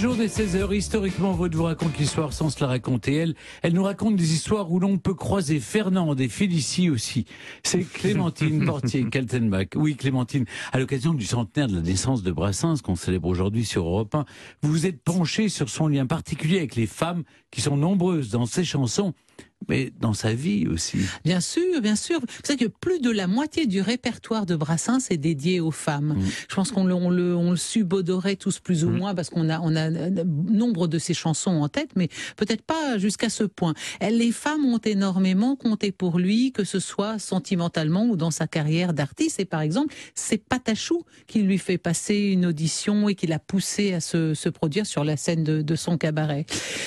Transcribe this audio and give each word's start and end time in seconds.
jours 0.00 0.16
des 0.16 0.28
16h, 0.28 0.74
historiquement, 0.74 1.32
votre 1.32 1.54
vous 1.58 1.64
raconte 1.64 1.98
l'histoire 1.98 2.32
sans 2.32 2.48
se 2.48 2.58
la 2.62 2.68
raconter. 2.68 3.16
Elle, 3.16 3.34
elle 3.60 3.74
nous 3.74 3.82
raconte 3.82 4.16
des 4.16 4.32
histoires 4.32 4.72
où 4.72 4.80
l'on 4.80 4.96
peut 4.96 5.12
croiser 5.12 5.60
Fernande 5.60 6.18
et 6.22 6.28
Félicie 6.30 6.88
aussi. 6.88 7.26
C'est 7.62 7.80
Clémentine 7.84 8.64
Portier-Kaltenbach. 8.66 9.66
Oui, 9.74 9.96
Clémentine, 9.96 10.46
à 10.72 10.78
l'occasion 10.78 11.12
du 11.12 11.26
centenaire 11.26 11.68
de 11.68 11.76
la 11.76 11.82
naissance 11.82 12.22
de 12.22 12.32
Brassens, 12.32 12.76
qu'on 12.82 12.96
célèbre 12.96 13.28
aujourd'hui 13.28 13.66
sur 13.66 13.84
Europe 13.84 14.14
1, 14.14 14.24
vous 14.62 14.70
vous 14.70 14.86
êtes 14.86 15.02
penché 15.02 15.50
sur 15.50 15.68
son 15.68 15.86
lien 15.86 16.06
particulier 16.06 16.56
avec 16.56 16.76
les 16.76 16.86
femmes 16.86 17.24
qui 17.50 17.60
sont 17.60 17.76
nombreuses 17.76 18.30
dans 18.30 18.46
ses 18.46 18.64
chansons 18.64 19.12
mais 19.68 19.92
dans 20.00 20.14
sa 20.14 20.32
vie 20.32 20.66
aussi. 20.66 20.98
Bien 21.24 21.40
sûr, 21.40 21.80
bien 21.80 21.96
sûr. 21.96 22.20
Vous 22.20 22.26
savez 22.44 22.58
que 22.58 22.70
plus 22.70 23.00
de 23.00 23.10
la 23.10 23.26
moitié 23.26 23.66
du 23.66 23.80
répertoire 23.80 24.46
de 24.46 24.56
Brassens 24.56 25.10
est 25.10 25.16
dédié 25.16 25.60
aux 25.60 25.70
femmes. 25.70 26.14
Mm. 26.16 26.22
Je 26.48 26.54
pense 26.54 26.72
qu'on 26.72 26.84
le, 26.84 26.94
on 26.94 27.10
le, 27.10 27.36
on 27.36 27.50
le 27.50 27.56
subodorait 27.56 28.36
tous 28.36 28.58
plus 28.58 28.84
ou 28.84 28.90
mm. 28.90 28.96
moins 28.96 29.14
parce 29.14 29.30
qu'on 29.30 29.48
a, 29.48 29.60
on 29.60 29.76
a 29.76 29.90
nombre 29.90 30.88
de 30.88 30.98
ses 30.98 31.14
chansons 31.14 31.62
en 31.62 31.68
tête, 31.68 31.90
mais 31.94 32.08
peut-être 32.36 32.62
pas 32.62 32.98
jusqu'à 32.98 33.28
ce 33.28 33.44
point. 33.44 33.74
Les 34.00 34.32
femmes 34.32 34.64
ont 34.64 34.78
énormément 34.78 35.56
compté 35.56 35.92
pour 35.92 36.18
lui, 36.18 36.52
que 36.52 36.64
ce 36.64 36.80
soit 36.80 37.18
sentimentalement 37.18 38.06
ou 38.06 38.16
dans 38.16 38.30
sa 38.30 38.46
carrière 38.46 38.92
d'artiste. 38.92 39.40
Et 39.40 39.44
par 39.44 39.60
exemple, 39.60 39.94
c'est 40.14 40.38
Patachou 40.38 41.04
qui 41.26 41.42
lui 41.42 41.58
fait 41.58 41.78
passer 41.78 42.16
une 42.16 42.46
audition 42.46 43.08
et 43.08 43.14
qui 43.14 43.26
l'a 43.26 43.38
poussé 43.38 43.92
à 43.92 44.00
se, 44.00 44.34
se, 44.34 44.48
produire 44.48 44.86
sur 44.86 45.04
la 45.04 45.16
scène 45.16 45.44
de, 45.44 45.62
de 45.62 45.76
son 45.76 45.96
cabaret. 45.96 46.44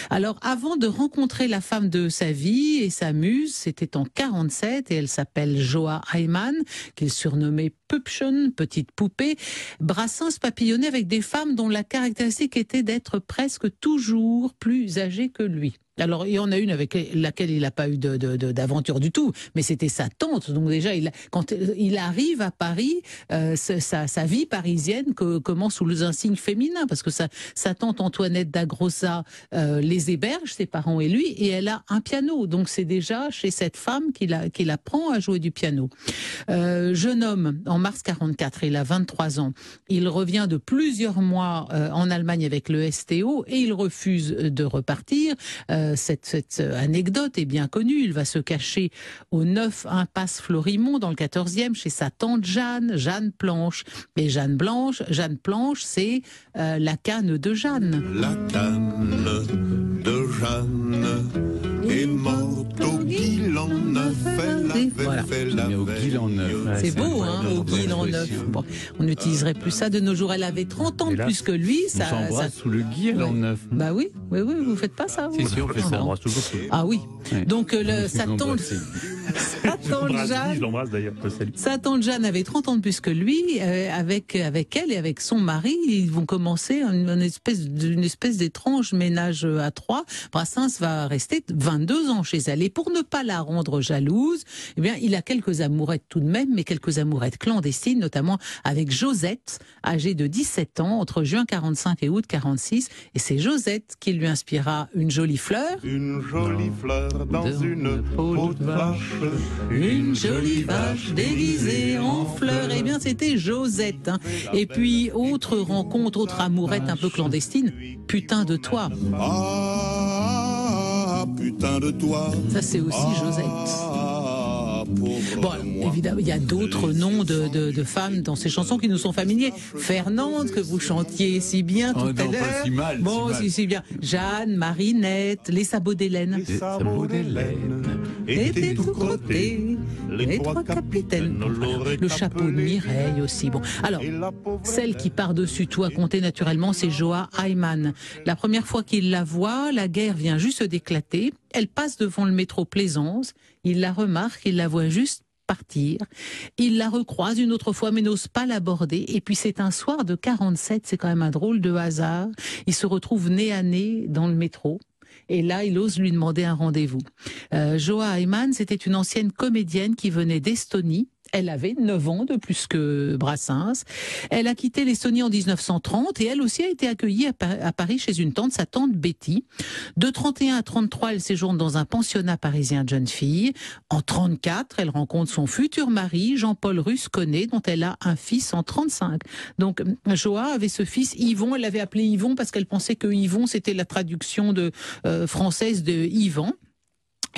Alors, 0.09 0.37
avant 0.41 0.75
de 0.75 0.87
rencontrer 0.87 1.47
la 1.47 1.61
femme 1.61 1.89
de 1.89 2.09
sa 2.09 2.31
vie, 2.31 2.42
et 2.47 2.89
sa 2.89 3.13
muse, 3.13 3.55
c'était 3.55 3.95
en 3.95 4.05
47 4.05 4.91
et 4.91 4.95
elle 4.95 5.07
s'appelle 5.07 5.59
Joa 5.59 6.01
Ayman, 6.13 6.55
qu'il 6.95 7.11
surnommait 7.11 7.73
Pupchen, 7.87 8.51
petite 8.51 8.91
poupée. 8.91 9.37
Brassens 9.79 10.39
papillonnait 10.39 10.87
avec 10.87 11.07
des 11.07 11.21
femmes 11.21 11.55
dont 11.55 11.69
la 11.69 11.83
caractéristique 11.83 12.57
était 12.57 12.83
d'être 12.83 13.19
presque 13.19 13.67
toujours 13.79 14.53
plus 14.53 14.99
âgées 14.99 15.29
que 15.29 15.43
lui. 15.43 15.77
Alors, 15.99 16.25
il 16.25 16.33
y 16.33 16.39
en 16.39 16.51
a 16.51 16.57
une 16.57 16.71
avec 16.71 16.97
laquelle 17.13 17.51
il 17.51 17.61
n'a 17.61 17.71
pas 17.71 17.87
eu 17.87 17.97
d'aventure 17.97 18.99
du 18.99 19.11
tout, 19.11 19.31
mais 19.53 19.61
c'était 19.61 19.89
sa 19.89 20.09
tante. 20.09 20.49
Donc 20.49 20.67
déjà, 20.67 20.89
quand 21.29 21.53
il 21.77 21.97
arrive 21.97 22.41
à 22.41 22.49
Paris, 22.49 22.95
euh, 23.31 23.55
sa, 23.55 24.25
vie 24.25 24.47
parisienne 24.47 25.13
commence 25.13 25.75
sous 25.75 25.85
les 25.85 26.01
insignes 26.01 26.35
féminins, 26.35 26.87
parce 26.87 27.03
que 27.03 27.11
sa, 27.11 27.29
tante 27.75 28.01
Antoinette 28.01 28.49
d'Agrosa 28.49 29.23
euh, 29.53 29.81
les 29.81 30.09
héberge, 30.09 30.53
ses 30.53 30.65
parents 30.65 30.99
et 30.99 31.07
lui, 31.07 31.27
et 31.27 31.49
elle 31.49 31.67
a 31.67 31.83
un 31.89 32.01
piano. 32.01 32.47
Donc 32.47 32.69
c'est 32.69 32.85
déjà 32.85 33.29
chez 33.29 33.51
cette 33.51 33.77
femme 33.77 34.11
qu'il 34.13 34.71
apprend 34.71 35.11
à 35.11 35.19
jouer 35.19 35.37
du 35.37 35.51
piano. 35.51 35.89
Euh, 36.49 36.95
jeune 36.95 37.23
homme, 37.23 37.61
en 37.67 37.77
mars 37.77 38.01
44, 38.01 38.63
il 38.63 38.77
a 38.77 38.83
23 38.83 39.39
ans. 39.39 39.53
Il 39.89 40.07
revient 40.07 40.47
de 40.49 40.57
plusieurs 40.57 41.21
mois 41.21 41.67
en 41.71 42.09
Allemagne 42.09 42.45
avec 42.45 42.69
le 42.69 42.89
STO 42.89 43.45
et 43.47 43.57
il 43.57 43.73
refuse 43.73 44.31
de 44.31 44.63
repartir. 44.63 45.35
Euh, 45.69 45.82
cette, 45.95 46.61
anecdote 46.75 47.37
est 47.37 47.45
bien 47.45 47.67
connue. 47.67 48.03
Il 48.03 48.13
va 48.13 48.25
se 48.25 48.39
cacher 48.39 48.91
au 49.31 49.43
9 49.43 49.85
impasse 49.89 50.41
Florimont 50.41 50.99
dans 50.99 51.09
le 51.09 51.15
14e 51.15 51.75
chez 51.75 51.89
sa 51.89 52.09
tante 52.09 52.45
Jeanne, 52.45 52.97
Jeanne 52.97 53.31
Planche. 53.31 53.83
Et 54.15 54.29
Jeanne 54.29 54.55
Blanche, 54.55 55.03
Jeanne 55.09 55.37
Planche, 55.37 55.83
c'est 55.83 56.21
euh, 56.57 56.77
la 56.79 56.97
canne 56.97 57.37
de 57.37 57.53
Jeanne. 57.53 58.03
La 58.15 58.35
canne 58.51 59.25
de 60.03 60.27
Jeanne 60.39 61.72
est 61.93 62.05
morte 62.05 62.81
au 62.81 62.97
Guilan 63.03 63.67
neuf. 63.67 64.13
C'est 66.77 66.95
beau, 66.95 67.21
hein, 67.21 67.43
au 67.55 67.63
Guilan 67.63 68.05
neuf. 68.05 68.29
on 68.99 69.03
n'utiliserait 69.03 69.53
plus 69.53 69.71
ça 69.71 69.89
de 69.89 69.99
nos 69.99 70.15
jours. 70.15 70.33
Elle 70.33 70.43
avait 70.43 70.65
30 70.65 71.01
ans 71.01 71.11
de 71.11 71.23
plus 71.23 71.41
que 71.41 71.51
lui. 71.51 71.81
Ça, 71.87 72.05
ça... 72.31 72.49
sous 72.49 72.69
le 72.69 72.81
Guilan 72.81 73.33
neuf. 73.33 73.59
Bah 73.71 73.93
oui, 73.93 74.09
oui, 74.31 74.41
oui, 74.41 74.55
vous 74.65 74.75
faites 74.75 74.95
pas 74.95 75.07
ça. 75.07 75.29
C'est 75.35 75.47
sûr, 75.47 75.71
ah 76.71 76.85
oui. 76.85 76.99
Donc 77.47 77.73
euh, 77.73 77.83
le, 77.83 78.07
sa 78.07 78.25
tante, 78.25 78.59
Jeanne, 79.83 80.55
je 80.55 80.61
l'embrasse 80.61 80.89
d'ailleurs. 80.89 81.13
Sa 81.55 81.77
tante 81.77 82.03
Jeanne 82.03 82.25
avait 82.25 82.43
30 82.43 82.67
ans 82.67 82.75
de 82.75 82.81
plus 82.81 82.99
que 82.99 83.09
lui. 83.09 83.43
Euh, 83.61 83.91
avec 83.91 84.35
avec 84.35 84.75
elle 84.75 84.91
et 84.91 84.97
avec 84.97 85.19
son 85.19 85.39
mari, 85.39 85.75
ils 85.87 86.11
vont 86.11 86.25
commencer 86.25 86.81
une, 86.81 87.09
espèce 87.21 87.67
d'une 87.67 88.03
espèce 88.03 88.37
d'étrange 88.37 88.93
ménage 88.93 89.45
à 89.45 89.71
trois. 89.71 90.05
Brassens 90.31 90.79
va 90.79 91.07
rester 91.07 91.43
22 91.53 92.09
ans 92.09 92.23
chez 92.23 92.39
elle 92.47 92.61
et 92.61 92.69
pour 92.69 92.91
ne 92.91 93.01
pas 93.01 93.23
la 93.23 93.41
rendre 93.41 93.81
jalouse, 93.81 94.43
eh 94.77 94.81
bien 94.81 94.95
il 95.01 95.15
a 95.15 95.21
quelques 95.21 95.61
amourettes 95.61 96.05
tout 96.09 96.19
de 96.19 96.29
même, 96.29 96.49
mais 96.53 96.63
quelques 96.63 96.99
amourettes 96.99 97.37
clandestines, 97.37 97.99
notamment 97.99 98.37
avec 98.63 98.91
Josette, 98.91 99.59
âgée 99.85 100.13
de 100.13 100.27
17 100.27 100.79
ans 100.79 100.99
entre 100.99 101.23
juin 101.23 101.45
45 101.45 102.03
et 102.03 102.09
août 102.09 102.25
46. 102.27 102.89
Et 103.15 103.19
c'est 103.19 103.37
Josette 103.37 103.95
qui 103.99 104.13
lui 104.13 104.27
inspira 104.27 104.87
une 104.95 105.11
jolie 105.11 105.37
fleur. 105.37 105.77
Une 105.83 106.21
jolie 106.21 106.71
fleur 106.79 107.09
dans 107.25 107.51
une 107.51 108.01
peau 108.15 108.53
de 108.53 108.63
vache. 108.63 109.13
Une 109.73 110.15
jolie 110.15 110.63
vache 110.63 111.13
déguisée 111.13 111.97
en 111.97 112.25
fleur. 112.25 112.69
Eh 112.75 112.83
bien, 112.83 112.99
c'était 112.99 113.37
Josette. 113.37 114.07
Hein. 114.07 114.19
Et 114.53 114.65
puis, 114.65 115.11
autre 115.13 115.57
rencontre, 115.57 116.19
autre 116.19 116.41
amourette 116.41 116.89
un 116.89 116.97
peu 116.97 117.09
clandestine. 117.09 117.73
Putain 118.07 118.45
de 118.45 118.55
toi. 118.55 118.89
Ah, 119.15 120.45
putain 121.37 121.79
de 121.79 121.91
toi. 121.91 122.31
Ça, 122.49 122.61
c'est 122.61 122.79
aussi 122.79 123.07
Josette. 123.19 123.43
Bon, 125.41 125.53
évidemment, 125.87 126.19
il 126.19 126.27
y 126.27 126.31
a 126.31 126.39
d'autres 126.39 126.91
noms 126.91 127.23
de, 127.23 127.47
de, 127.47 127.71
de, 127.71 127.83
femmes 127.83 128.21
dans 128.21 128.35
ces 128.35 128.49
chansons 128.49 128.77
qui 128.77 128.89
nous 128.89 128.97
sont 128.97 129.13
familiers. 129.13 129.53
Fernande, 129.55 130.51
que 130.51 130.59
vous 130.59 130.79
chantiez 130.79 131.39
si 131.39 131.63
bien 131.63 131.93
tout 131.93 132.13
oh, 132.15 132.21
à 132.21 132.23
l'heure. 132.23 132.63
Si 132.63 132.69
mal, 132.69 132.99
bon, 132.99 133.33
si, 133.33 133.49
si, 133.49 133.65
bien. 133.65 133.81
Jeanne, 134.01 134.55
Marinette, 134.55 135.49
les 135.49 135.63
sabots 135.63 135.93
d'Hélène. 135.93 136.43
Les 136.47 136.57
sabots 136.57 137.07
d'Hélène 137.07 137.92
tout. 138.75 138.95
Les 140.09 140.37
trois 140.39 140.63
capitaines. 140.63 141.43
Le 141.99 142.07
chapeau 142.07 142.45
de 142.45 142.51
Mireille 142.51 143.21
aussi. 143.21 143.49
Bon, 143.49 143.61
alors, 143.83 144.01
celle 144.63 144.95
qui 144.95 145.09
par-dessus 145.09 145.67
tout 145.67 145.83
a 145.83 145.89
compté 145.89 146.21
naturellement, 146.21 146.73
c'est 146.73 146.89
Joa 146.89 147.29
Ayman. 147.37 147.93
La 148.25 148.35
première 148.35 148.67
fois 148.67 148.83
qu'il 148.83 149.09
la 149.09 149.23
voit, 149.23 149.71
la 149.71 149.87
guerre 149.87 150.15
vient 150.15 150.37
juste 150.37 150.63
d'éclater. 150.63 151.33
Elle 151.53 151.67
passe 151.67 151.97
devant 151.97 152.25
le 152.25 152.31
métro 152.31 152.65
Plaisance. 152.65 153.33
Il 153.63 153.79
la 153.79 153.93
remarque, 153.93 154.41
il 154.45 154.55
la 154.55 154.67
voit 154.67 154.89
juste 154.89 155.23
partir. 155.45 155.99
Il 156.57 156.77
la 156.77 156.89
recroise 156.89 157.39
une 157.39 157.51
autre 157.51 157.73
fois, 157.73 157.91
mais 157.91 158.01
n'ose 158.01 158.27
pas 158.27 158.45
l'aborder. 158.45 159.05
Et 159.07 159.21
puis 159.21 159.35
c'est 159.35 159.59
un 159.59 159.71
soir 159.71 160.05
de 160.05 160.15
47, 160.15 160.87
c'est 160.87 160.97
quand 160.97 161.07
même 161.07 161.21
un 161.21 161.31
drôle 161.31 161.61
de 161.61 161.73
hasard. 161.73 162.27
Il 162.67 162.73
se 162.73 162.85
retrouve 162.85 163.29
nez 163.29 163.51
à 163.51 163.63
nez 163.63 164.05
dans 164.07 164.27
le 164.27 164.35
métro. 164.35 164.79
Et 165.29 165.41
là, 165.41 165.63
il 165.63 165.77
ose 165.77 165.99
lui 165.99 166.11
demander 166.11 166.43
un 166.43 166.53
rendez-vous. 166.53 167.01
Euh, 167.53 167.77
Joa 167.77 168.19
Ayman, 168.19 168.53
c'était 168.53 168.75
une 168.75 168.95
ancienne 168.95 169.31
comédienne 169.31 169.95
qui 169.95 170.09
venait 170.09 170.39
d'Estonie 170.39 171.09
elle 171.33 171.49
avait 171.49 171.75
9 171.77 172.09
ans 172.09 172.25
de 172.25 172.35
plus 172.35 172.67
que 172.67 173.17
Brassens. 173.17 173.83
Elle 174.29 174.47
a 174.47 174.55
quitté 174.55 174.85
l'Estonie 174.85 175.23
en 175.23 175.29
1930 175.29 176.21
et 176.21 176.27
elle 176.27 176.41
aussi 176.41 176.63
a 176.63 176.69
été 176.69 176.87
accueillie 176.87 177.27
à 177.27 177.73
Paris 177.73 177.97
chez 177.97 178.19
une 178.19 178.33
tante, 178.33 178.53
sa 178.53 178.65
tante 178.65 178.93
Betty. 178.93 179.43
De 179.97 180.09
31 180.09 180.57
à 180.57 180.63
33, 180.63 181.13
elle 181.13 181.21
séjourne 181.21 181.57
dans 181.57 181.77
un 181.77 181.85
pensionnat 181.85 182.37
parisien 182.37 182.83
de 182.83 182.89
jeunes 182.89 183.07
filles. 183.07 183.53
En 183.89 184.01
34, 184.01 184.75
elle 184.77 184.91
rencontre 184.91 185.31
son 185.31 185.47
futur 185.47 185.89
mari, 185.89 186.37
Jean-Paul 186.37 186.79
Rusconnet, 186.79 187.47
dont 187.47 187.61
elle 187.65 187.83
a 187.83 187.97
un 188.01 188.15
fils 188.15 188.53
en 188.53 188.61
35. 188.61 189.21
Donc, 189.57 189.81
Joa 190.07 190.53
avait 190.53 190.69
ce 190.69 190.85
fils 190.85 191.15
Yvon, 191.17 191.55
elle 191.55 191.61
l'avait 191.61 191.79
appelé 191.79 192.03
Yvon 192.03 192.35
parce 192.35 192.51
qu'elle 192.51 192.67
pensait 192.67 192.95
que 192.95 193.07
Yvon, 193.07 193.47
c'était 193.47 193.73
la 193.73 193.85
traduction 193.85 194.53
de, 194.53 194.71
euh, 195.07 195.25
française 195.25 195.83
de 195.83 195.93
Yvan. 195.93 196.53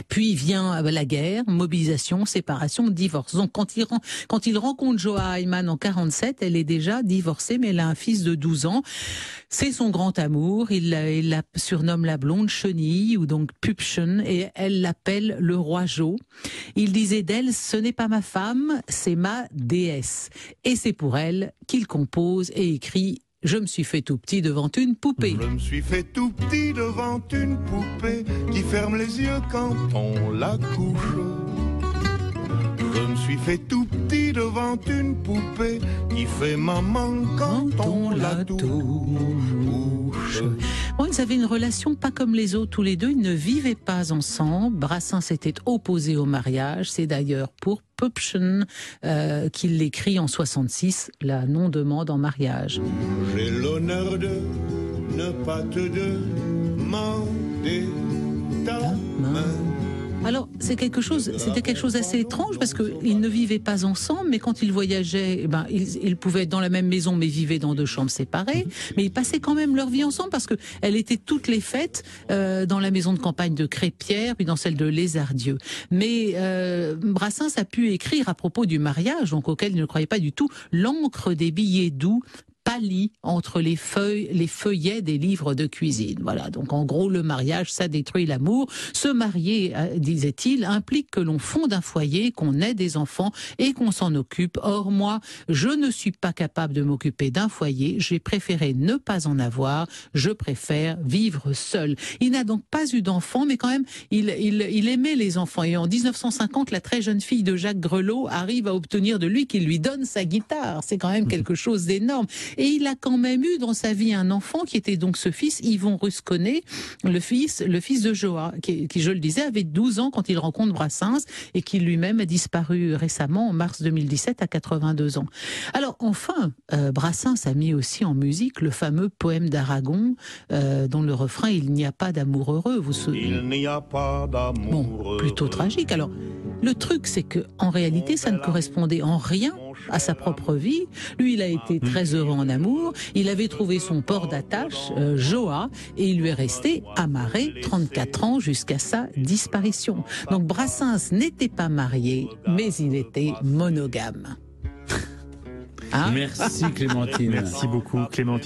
Puis 0.08 0.36
vient 0.36 0.86
euh, 0.86 0.92
la 0.92 1.06
guerre, 1.06 1.44
mobilisation, 1.48 2.26
séparation, 2.26 2.90
divorce. 2.90 3.36
Donc 3.36 3.52
quand 3.52 3.78
il, 3.78 3.86
quand 4.28 4.48
il 4.48 4.58
rencontre 4.58 5.00
Joa 5.00 5.40
Ayman 5.40 5.70
en 5.70 5.78
47, 5.78 6.38
elle 6.42 6.56
est 6.56 6.64
déjà 6.64 7.04
divorcée, 7.04 7.58
mais 7.58 7.70
elle 7.70 7.80
a 7.80 7.88
un 7.88 7.96
fils 7.96 8.24
de 8.24 8.36
12 8.36 8.66
ans. 8.66 8.82
C'est 9.50 9.72
son 9.72 9.90
grand 9.90 10.18
amour. 10.20 10.72
Il, 10.72 10.90
la 10.90 11.42
surnomme 11.56 12.06
la 12.06 12.18
blonde 12.18 12.50
chenille 12.50 13.18
ou 13.18 13.26
donc 13.26 13.52
Pupchen 13.62 14.22
et 14.26 14.50
elle 14.56 14.82
l'appelle 14.82 15.38
le 15.40 15.58
roi 15.58 15.86
Jo. 15.86 16.18
Il 16.76 16.92
disait 16.92 17.24
d'elle, 17.24 17.54
ce 17.54 17.78
n'est 17.78 17.94
pas 17.94 18.08
ma 18.08 18.22
femme, 18.22 18.82
c'est 18.88 19.16
ma 19.16 19.46
déesse. 19.52 20.30
Et 20.64 20.76
c'est 20.76 20.94
pour 20.94 21.18
elle 21.18 21.54
qu'il 21.68 21.88
compose 21.88 22.52
et 22.56 22.74
écrit 22.74 23.22
je 23.46 23.58
me 23.58 23.68
suis 23.68 23.84
fait 23.84 24.02
tout 24.02 24.18
petit 24.18 24.42
devant 24.42 24.70
une 24.76 24.96
poupée. 24.96 25.38
Je 25.40 25.48
me 25.48 25.60
suis 25.60 25.82
fait 25.82 26.04
tout 26.04 26.32
petit 26.32 26.74
devant 26.74 27.22
une 27.32 27.58
poupée 27.66 28.26
qui 28.52 28.62
ferme 28.62 28.98
les 28.98 29.22
yeux 29.22 29.40
quand 29.52 29.76
on 29.94 30.32
la 30.32 30.58
couche. 30.76 30.98
Je 32.96 33.02
me 33.02 33.16
suis 33.16 33.38
fait 33.38 33.60
tout 33.60 33.86
petit 33.86 34.34
devant 34.34 34.78
une 34.88 35.16
poupée 35.16 35.80
qui 36.10 36.26
fait 36.26 36.58
maman 36.58 37.24
quand, 37.38 37.70
on, 37.86 38.10
la 38.10 38.44
touche. 38.44 38.60
Ils 41.04 41.22
avaient 41.22 41.36
une 41.36 41.46
relation 41.46 41.96
pas 41.96 42.12
comme 42.12 42.34
les 42.34 42.56
autres, 42.56 42.72
tous 42.72 42.82
les 42.82 42.96
deux. 42.96 43.12
Ils 43.12 43.22
ne 43.22 43.32
vivaient 43.32 43.76
pas 43.76 44.12
ensemble. 44.12 44.78
Brassens 44.78 45.22
s'était 45.22 45.54
opposé 45.66 46.16
au 46.16 46.26
mariage. 46.26 46.92
C'est 46.92 47.08
d'ailleurs 47.08 47.50
pour 47.62 47.82
Pupchen 47.98 48.66
euh, 49.04 49.50
qu'il 49.50 49.78
l'écrit 49.78 50.20
en 50.20 50.28
66, 50.28 51.12
la 51.22 51.46
non-demande 51.46 52.10
en 52.10 52.18
mariage. 52.18 52.82
J'ai 53.36 53.50
l'honneur 53.50 54.18
de 54.18 54.42
ne 55.16 55.32
pas 55.44 55.64
te 55.64 55.80
demander 55.80 57.88
c'est 60.66 60.76
quelque 60.76 61.00
chose, 61.00 61.32
c'était 61.38 61.62
quelque 61.62 61.78
chose 61.78 61.94
d'assez 61.94 62.20
étrange 62.20 62.58
parce 62.58 62.74
qu'ils 62.74 63.20
ne 63.20 63.28
vivaient 63.28 63.60
pas 63.60 63.86
ensemble, 63.86 64.30
mais 64.30 64.40
quand 64.40 64.64
ils 64.64 64.72
voyageaient, 64.72 65.42
eh 65.44 65.48
ben, 65.48 65.68
ils, 65.70 66.04
ils, 66.04 66.18
pouvaient 66.18 66.44
être 66.44 66.50
dans 66.50 66.60
la 66.60 66.70
même 66.70 66.88
maison, 66.88 67.16
mais 67.16 67.28
vivaient 67.28 67.60
dans 67.60 67.76
deux 67.76 67.86
chambres 67.86 68.10
séparées. 68.10 68.66
Mais 68.98 69.04
ils 69.04 69.12
passaient 69.12 69.40
quand 69.40 69.54
même 69.54 69.76
leur 69.76 69.90
vie 69.90 70.04
ensemble 70.04 70.32
parce 70.32 70.48
que 70.48 70.56
elle 70.82 70.96
était 70.96 71.18
toutes 71.18 71.48
les 71.48 71.62
fêtes 71.62 72.04
euh, 72.32 72.66
dans 72.66 72.80
la 72.80 72.90
maison 72.90 73.14
de 73.14 73.20
campagne 73.20 73.54
de 73.54 73.68
Crépierre, 73.68 74.36
puis 74.36 74.46
dans 74.46 74.56
celle 74.56 74.76
de 74.76 74.86
Lézardieu. 74.86 75.60
Mais 75.92 76.32
euh, 76.34 76.96
Brassens 76.96 77.58
a 77.58 77.64
pu 77.64 77.92
écrire 77.92 78.28
à 78.28 78.34
propos 78.34 78.66
du 78.66 78.80
mariage, 78.80 79.30
donc 79.30 79.48
auquel 79.48 79.74
il 79.74 79.80
ne 79.80 79.86
croyait 79.86 80.08
pas 80.08 80.20
du 80.20 80.32
tout, 80.32 80.50
l'encre 80.72 81.34
des 81.34 81.52
billets 81.52 81.92
doux 81.92 82.24
pâlit 82.66 83.12
entre 83.24 83.62
les 83.62 83.78
feuilles, 83.78 84.28
les 84.34 84.48
feuillets 84.48 85.02
des 85.02 85.18
livres 85.18 85.54
de 85.54 85.68
cuisine. 85.68 86.20
Voilà. 86.22 86.50
Donc, 86.50 86.74
en 86.74 86.84
gros, 86.84 87.10
le 87.10 87.24
mariage, 87.24 87.72
ça 87.72 87.88
détruit 87.88 88.26
l'amour. 88.26 88.68
Se 88.92 89.08
marier, 89.08 89.74
euh, 89.76 89.98
disait-il, 89.98 90.66
implique 90.66 91.12
que 91.12 91.22
l'on 91.22 91.40
fonde 91.40 91.72
un 91.72 91.82
foyer, 91.82 92.32
qu'on 92.32 92.60
ait 92.60 92.74
des 92.74 92.98
enfants 92.98 93.32
et 93.60 93.74
qu'on 93.74 93.92
s'en 93.92 94.14
occupe. 94.16 94.58
Or, 94.62 94.92
moi, 94.92 95.22
je 95.48 95.70
ne 95.70 95.90
suis 95.92 96.12
pas 96.12 96.34
capable 96.34 96.74
de 96.74 96.82
m'occuper 96.82 97.32
d'un 97.32 97.48
foyer. 97.48 97.98
J'ai 98.00 98.20
préféré 98.20 98.74
ne 98.74 98.96
pas 98.96 99.28
en 99.28 99.40
avoir. 99.40 99.88
Je 100.14 100.32
préfère 100.32 100.98
vivre 101.04 101.54
seul. 101.54 101.96
Il 102.20 102.32
n'a 102.32 102.44
donc 102.44 102.64
pas 102.70 102.86
eu 102.92 103.02
d'enfants, 103.02 103.46
mais 103.46 103.58
quand 103.58 103.70
même, 103.70 103.86
il, 104.10 104.36
il, 104.40 104.68
il 104.72 104.90
aimait 104.90 105.16
les 105.16 105.38
enfants. 105.38 105.64
Et 105.64 105.78
en 105.78 105.88
1950, 105.88 106.72
la 106.72 106.82
très 106.82 107.02
jeune 107.04 107.22
fille 107.22 107.44
de 107.44 107.56
Jacques 107.56 107.80
Grelot 107.80 108.28
arrive 108.28 108.68
à 108.68 108.74
obtenir 108.74 109.20
de 109.20 109.28
lui 109.28 109.46
qu'il 109.46 109.66
lui 109.66 109.80
donne 109.80 110.06
sa 110.06 110.26
guitare. 110.26 110.82
C'est 110.84 110.98
quand 110.98 111.12
même 111.12 111.28
quelque 111.28 111.54
chose 111.54 111.86
d'énorme. 111.86 112.26
Et 112.58 112.66
il 112.66 112.88
a 112.88 112.96
quand 113.00 113.18
même 113.18 113.44
eu 113.44 113.58
dans 113.60 113.74
sa 113.74 113.94
vie 113.94 114.14
un 114.14 114.32
enfant 114.32 114.64
qui 114.66 114.78
était 114.78 114.98
donc 114.98 115.18
ce 115.18 115.32
fils, 115.32 115.60
Yvon 115.62 115.98
Rusconnet, 115.98 116.64
le 117.04 117.20
fils, 117.20 117.62
le 117.66 117.80
fils 117.80 118.02
de 118.02 118.14
Joa, 118.14 118.54
qui, 118.62 118.88
qui, 118.88 119.02
je 119.02 119.12
le 119.12 119.20
disais, 119.20 119.42
avait 119.42 119.64
12 119.64 120.00
ans 120.00 120.12
quand 120.12 120.30
il 120.30 120.38
rencontre 120.38 120.74
Brassens 120.74 121.26
et 121.54 121.62
qui 121.62 121.80
lui-même 121.80 122.20
a 122.20 122.26
disparu 122.26 122.96
récemment 122.96 123.50
en 123.50 123.54
mars 123.54 123.82
2017 123.82 124.42
à 124.42 124.48
82 124.48 125.18
ans. 125.18 125.26
Alors 125.74 125.96
enfin, 126.00 126.52
euh, 126.74 126.92
Brassens 126.92 127.46
a 127.46 127.54
mis 127.54 127.74
aussi 127.74 128.06
en 128.06 128.14
musique 128.14 128.62
le 128.62 128.70
fameux 128.70 129.10
poème 129.10 129.50
d'Aragon 129.50 130.16
euh, 130.52 130.88
dont 130.88 131.02
le 131.02 131.14
refrain 131.14 131.50
Il 131.50 131.72
n'y 131.72 131.86
a 131.86 131.92
pas 131.92 132.12
d'amour 132.12 132.54
heureux. 132.54 132.78
Vous 132.78 132.94
Il 133.14 133.48
n'y 133.50 133.68
a 133.68 133.82
pas 133.82 134.28
d'amour 134.28 134.66
Bon, 134.72 135.18
plutôt 135.18 135.48
tragique. 135.48 135.92
Alors, 135.92 136.10
le 136.62 136.74
truc, 136.74 137.08
c'est 137.08 137.24
que 137.24 137.46
en 137.60 137.70
réalité, 137.70 138.18
ça 138.18 138.32
ne 138.32 138.40
correspondait 138.40 139.02
en 139.02 139.18
rien 139.18 139.54
à 139.90 140.00
sa 140.00 140.16
propre 140.16 140.54
vie. 140.54 140.88
Lui, 141.20 141.34
il 141.34 141.42
a 141.42 141.48
été 141.48 141.80
très 141.80 142.14
heureux 142.14 142.34
en 142.34 142.50
amour. 142.50 142.94
Il 143.14 143.30
avait 143.30 143.48
trouvé 143.48 143.80
son 143.80 144.02
port 144.02 144.28
d'attache, 144.28 144.92
euh, 144.98 145.18
Joa, 145.18 145.70
et 145.98 146.10
il 146.10 146.20
lui 146.20 146.30
est 146.30 146.34
resté 146.34 146.84
amarré 146.96 147.54
34 147.62 148.24
ans 148.24 148.40
jusqu'à 148.40 148.80
sa 148.80 149.08
disparition. 149.18 150.04
Donc 150.30 150.44
Brassens 150.44 151.12
n'était 151.12 151.50
pas 151.50 151.70
marié, 151.70 152.28
mais 152.48 152.74
il 152.76 152.96
était 152.96 153.34
monogame. 153.44 154.36
Hein? 155.94 156.12
Merci 156.14 156.66
Clémentine. 156.72 157.30
Merci 157.32 157.68
beaucoup 157.68 158.00
Clémentine. 158.12 158.44